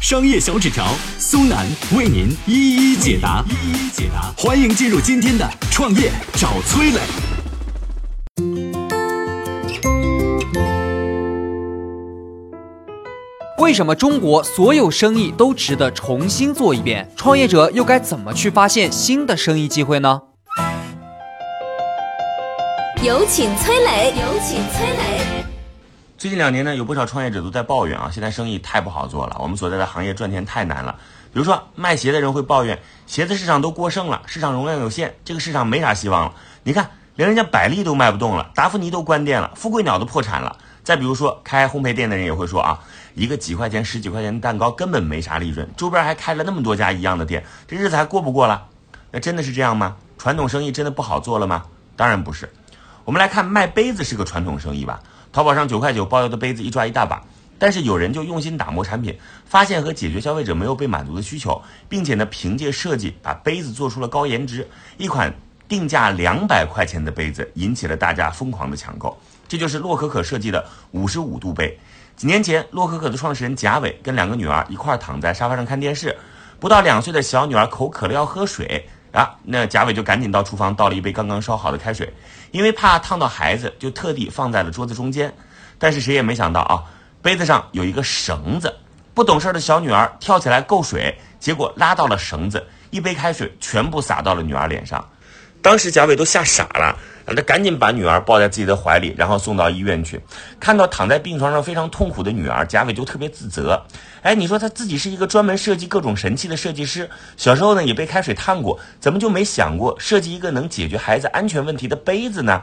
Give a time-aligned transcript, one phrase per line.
[0.00, 0.86] 商业小纸条
[1.18, 4.32] 苏南为您一一解答，一一解答。
[4.34, 7.00] 欢迎进入今天的创业找崔磊。
[13.58, 17.06] 为什么中国所有生意都值得重新做一遍？
[17.14, 20.22] 创业者又该怎么去发现新的生意机会呢？
[23.02, 25.19] 有请崔磊，有请崔磊。
[26.20, 30.94] 最近两年呢，有不少创业者都在抱怨啊，现在生意太不好做了，我们所在的行业赚钱太难了。
[31.32, 36.34] 比如说卖鞋的人会抱怨，鞋子市场都过剩了，市场容量有限，这个市场没啥希望了。
[36.62, 40.58] 你看，连人家百丽都卖不动了，达芙妮都关店了，富贵鸟都破产了。
[40.84, 42.78] 再比如说开烘焙店的人也会说啊，
[43.14, 48.66] 一个几块钱、十几块钱的蛋糕根本没啥利润，周边还开了那么多家一样的店，这日子还过不过了？
[49.10, 49.96] 那真的是这样吗？
[50.18, 51.64] 传统生意真的不好做了吗？
[51.96, 52.52] 当然不是。
[53.06, 55.00] 我们来看卖杯子是个传统生意吧？
[55.32, 57.22] 淘宝上九块九包邮的杯子一抓一大把，
[57.58, 65.32] 但是有人就用心打磨产品，发现和解决消费者没有被满足的需求，并且呢凭借设计把杯子做出了高颜值，一款
[65.68, 69.16] 定价两百块钱的杯子引起了大家疯狂的抢购。
[69.46, 71.78] 这就是洛可可设计的五十五度杯。
[72.16, 76.16] 几年前，洛可可的创始人贾伟跟两个女儿一块躺在沙发上看电视，
[76.58, 78.88] 不到两岁的小女儿口渴了要喝水。
[79.12, 82.12] 啊，那贾伟就赶紧到厨房倒了一杯刚刚烧好的开水，
[82.50, 85.34] 因为怕烫到孩子，就特地放在了桌子中间。
[85.78, 86.84] 但是谁也没想到啊，
[87.22, 88.74] 杯子上有一个绳子，
[89.14, 95.04] 不懂事的小女儿跳起来够水，结果拉到了绳子，一杯开水全部洒到了女儿脸上。
[95.62, 96.96] 当时贾伟都吓傻了。
[97.32, 100.20] 他赶紧把女儿抱在自己的怀里，然后送到医院去。
[100.58, 103.80] 看到躺在病床上非常痛苦的女儿，贾伟就特别自责。
[104.22, 112.60] 哎，你说他自己是一个专门设计各种神器的设计师，小时候呢也被开水烫过，怎么就没想过设计一个能解决孩子安全问题的杯子呢？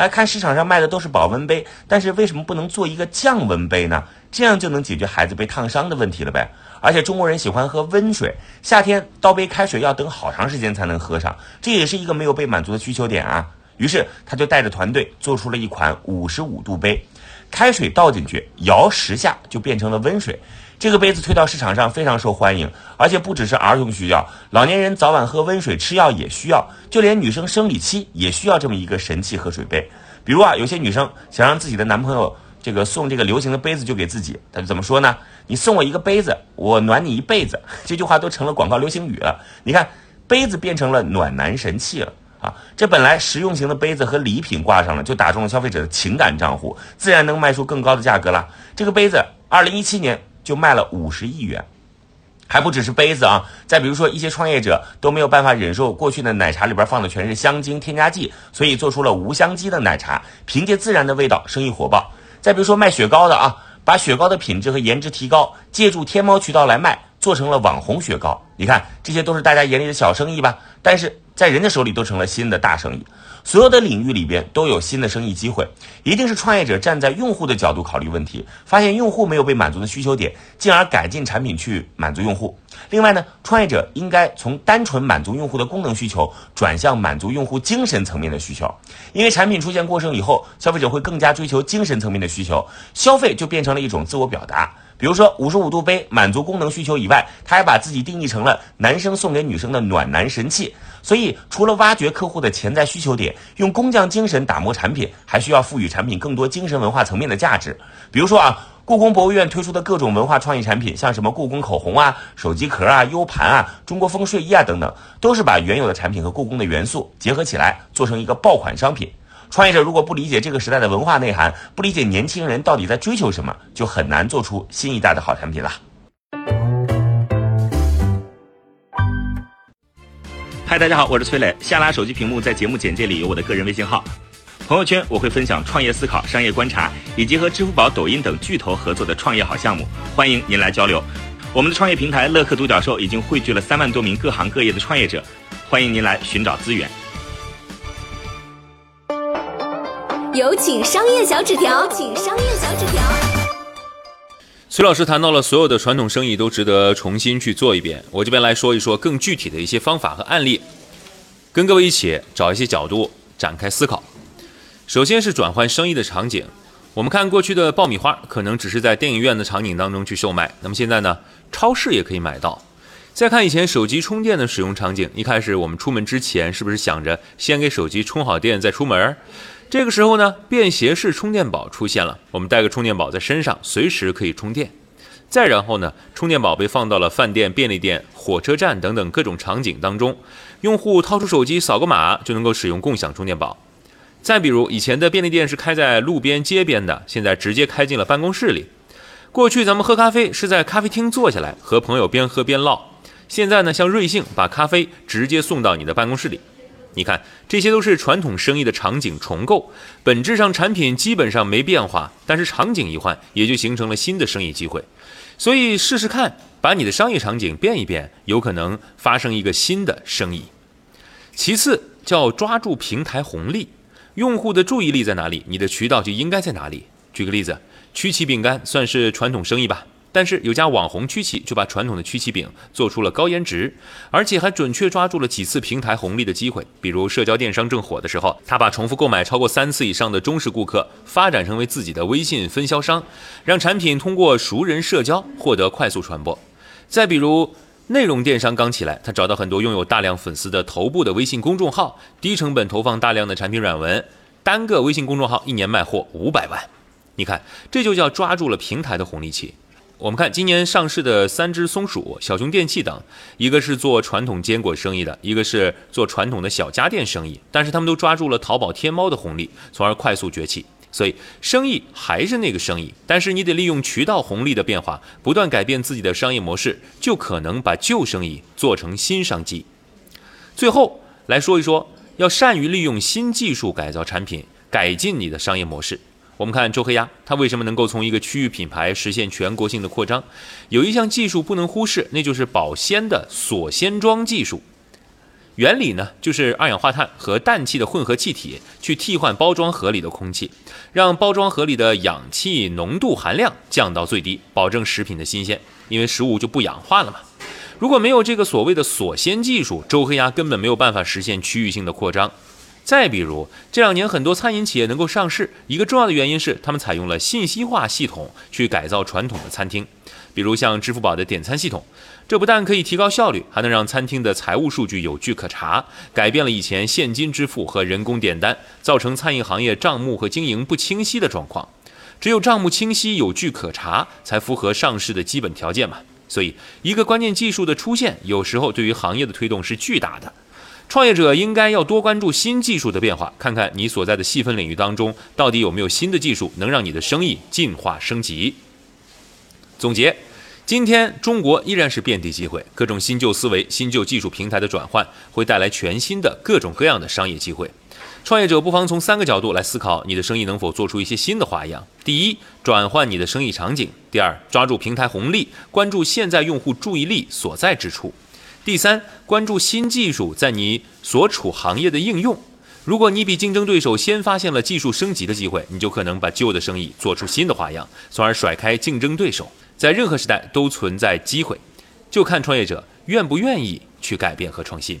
[0.00, 4.02] 哎，看市场上卖的都是保温杯，但是为什么不能做一个降温杯呢？
[4.32, 6.50] 这样就能解决孩子被烫伤的问题了呗。
[6.80, 13.46] 而且中国人喜欢喝温水，夏天倒杯开水要等好长时间才能喝上，这也是一个没有被满足的需求点啊。
[13.76, 17.06] 于是他就带着团队做出了一款五十五度杯，
[17.50, 20.40] 开水倒进去，摇十下就变成了温水。
[20.80, 29.86] 这个杯子推到市场上非常受欢迎，而且不只是儿童需要，老年人早晚喝温水吃药也需要，就连女生生理期也需要这么一个神器喝水杯。
[30.24, 35.14] 比如啊，有些女生想让自己的男朋友这个送这个流行的杯子就给自己，他怎么说呢？
[35.46, 37.60] 你送我一个杯子，我暖你一辈子。
[37.84, 39.38] 这句话都成了广告流行语了。
[39.62, 39.86] 你看，
[40.26, 42.10] 杯子变成了暖男神器了。
[42.40, 48.48] 啊，这本来实用型的杯子和礼品挂上了，就打中了消费者的情感账户，自然能卖出更高的价格了。
[48.74, 50.18] 这个杯子，二零一七年
[50.50, 51.64] 就卖了五十亿元，
[52.48, 53.48] 还不只是杯子啊。
[53.68, 62.10] 再比如说，一些创业者都没有办法忍受过去的奶茶里边放的全是香精添加剂，所以做出了无香精的奶茶，凭借自然的味道，生意火爆。
[62.40, 68.42] 再比如说卖雪糕的啊，把雪糕的品质和颜值提高，借助天猫渠道来卖，做成了网红雪糕。
[68.56, 70.58] 你看，这些都是大家眼里的小生意吧？
[70.82, 71.20] 但是。
[71.32, 73.06] 在人家手里都成了新的大生意，
[73.44, 75.66] 所有的领域里边都有新的生意机会，
[76.02, 82.58] 一定是创业者站在用户的角度考虑问题，发现用户没有被满足的需求点，进而改进产品去满足用户。
[82.90, 88.70] 另外呢，创业者应该从单纯满足用户的功能需求，转向满足用户精神层面的需求，
[89.14, 94.70] 因为产品出现过剩以后，消费者会更加追求精神层面的需求，消费就变成了一种自我表达。
[95.00, 100.74] 比如说五十五度杯满足功能需求以外，他还把自己定义成了男生送给女生的暖男神器。
[101.02, 107.74] 所以，除了挖掘客户的潜在需求点，用工匠精神打磨产品，还需要赋予产品更多精神文化层面的价值。
[108.10, 119.10] 比如说啊，故宫博物院推出的各种文化创意产品，像什么故宫口红啊、手机壳啊、U 盘啊、中国风睡衣啊等等，都是把原有的产品和故宫的元素结合起来，做成一个爆款商品。
[119.50, 125.72] 创业者如果不理解这个时代的文化内涵，不理解年轻人到底在追求什么，就很难做出新一代的好产品了。
[130.64, 131.56] 嗨，大家好，我是崔磊。
[131.58, 134.04] 下拉手机屏幕，在节目简介里有我的个人微信号。
[134.68, 141.02] 朋友圈我会分享创业思考、商业观察，以及和支付宝、抖音等巨头合作的创业好项目，欢迎您来交流。
[141.52, 145.24] 我们的创业平台乐客独角兽已经汇聚了三万多名各行各业的创业者，
[145.68, 146.88] 欢迎您来寻找资源。
[150.32, 153.02] 有请商业小纸条，请商业小纸条。
[154.68, 160.60] 崔老师谈到了所有的传统生意都值得重新去做一遍，我这边来说一说更具体的一些方法和案例。
[161.52, 164.04] 跟各位一起找一些角度展开思考。
[164.86, 166.46] 首先是转换生意的场景，
[166.94, 171.18] 我们看过去的爆米花可能只是在电影院的场景当中去售卖，那么现在呢，
[171.50, 172.62] 超市也可以买到。
[173.12, 179.16] 再看以前手机充电的使用场景，一开始我们出门之前是不是想着先给手机充好电再出门？
[179.70, 184.72] 这个时候呢，便携式充电宝出现了，我们带个充电宝在身上，随时可以充电。
[185.28, 190.16] 再然后呢，充电宝被放到了饭店、便利店、火车站等等各种场景当中，
[190.62, 193.56] 用户掏出手机扫个码就能够使用共享充电宝。
[194.20, 198.66] 再比如，以前的便利店是开在路边街边的，现在直接开进了办公室里。
[199.30, 202.86] 过去咱们喝咖啡是在咖啡厅坐下来和朋友边喝边唠，
[203.28, 206.40] 现在呢，像瑞幸把咖啡直接送到你的办公室里。
[206.94, 209.72] 你看，这些都是传统生意的场景重构，
[210.02, 214.82] 本质上产品基本上没变化，但是场景一换，也就形成了新的生意机会。
[215.38, 220.44] 所以试试看，把你的商业场景变一变，有可能发生一个新的生意。
[221.34, 223.68] 其次，叫抓住平台红利。
[224.14, 226.84] 用户的注意力在哪里，你的渠道就应该在哪里。
[227.14, 227.56] 举个例子，
[227.94, 233.76] 曲奇饼干算是传统生意吧，但是有家网红曲奇就把传统的曲奇饼做出了高颜值，
[234.10, 236.66] 而且还准确抓住了几次平台红利的机会。
[236.80, 243.02] 比如社交电商正火的时候，他把重复购买超过三次以上的忠实顾客发展成为自己的微信分销商，
[243.44, 246.38] 让产品通过熟人社交获得快速传播。
[246.88, 247.54] 再比如。
[247.92, 254.04] 内容电商刚起来，他找到很多拥有大量粉丝的头部的微信公众号，低成本投放大量的产品软文，
[254.44, 256.70] 单个微信公众号一年卖货五百万。
[257.16, 259.54] 你看，这就叫抓住了平台的红利期。
[260.00, 263.02] 我们看今年上市的三只松鼠、小熊电器等，
[263.36, 270.64] 一个是做传统坚果生意的，一个是做传统的小家电生意，但是他们都抓住了淘宝、天猫的红利，从而快速崛起。
[270.90, 279.66] 所以生意还是那个生意，但是你得利用渠道红利的变化，不断改变自己的商业模式，就可能把旧生意做成新商机。
[280.56, 281.86] 最后来说一说，
[282.16, 286.00] 要善于利用新技术改造产品，改进你的商业模式。
[286.40, 290.24] 我们看周黑鸭，它为什么能够从一个区域品牌实现全国性的扩张？
[290.70, 294.62] 有一项技术不能忽视，那就是保鲜的锁鲜装技术。
[295.56, 300.50] 原理呢，就是二氧化碳和氮气的混合气体去替换包装盒里的空气，
[300.94, 305.60] 让包装盒里的氧气浓度含量降到最低，保证食品的新鲜，
[305.90, 307.18] 因为食物就不氧化了嘛。
[307.78, 312.32] 如果没有这个所谓的锁鲜技术，周黑鸭根本没有办法实现区域性的扩张。
[312.90, 319.86] 再比如，这两年很多餐饮企业能够上市，一个重要的原因是他们采用了信息化系统去改造传统的餐厅，
[320.34, 321.84] 比如像支付宝的点餐系统，
[322.26, 331.68] 这不但可以提高效率，还能让餐厅的财务数据有据可查，改变了以前现金支付和人工点单，造成餐饮行业账目和经营不清晰的状况。
[332.20, 335.98] 只有账目清晰、有据可查，才符合上市的基本条件嘛。
[336.28, 340.32] 所以，一个关键技术的出现，有时候对于行业的推动是巨大的。
[340.90, 348.56] 创业者应该要多关注新技术的变化，看看你所在的细分领域当中到底有没有新的技术能让你的生意进化升级。
[349.78, 350.16] 总结，
[350.66, 357.70] 今天中国依然是遍地机会，各种新旧思维、新旧技术平台的转换会带来全新的各种各样的商业机会。
[358.24, 368.12] 创业者不妨从三个角度来思考你的生意能否做出一些新的花样：第一，转换你的生意场景；第二，抓住平台红利，关注现在用户注意力所在之处。
[368.62, 372.38] 第三，关注新技术在你所处行业的应用。
[372.84, 379.50] 如果你比竞争对手先发现了技术升级的机会，你就可能把旧的生意做出新的花样，从而甩开竞争对手。
[379.76, 381.58] 在任何时代都存在机会，
[382.10, 385.00] 就看创业者愿不愿意去改变和创新。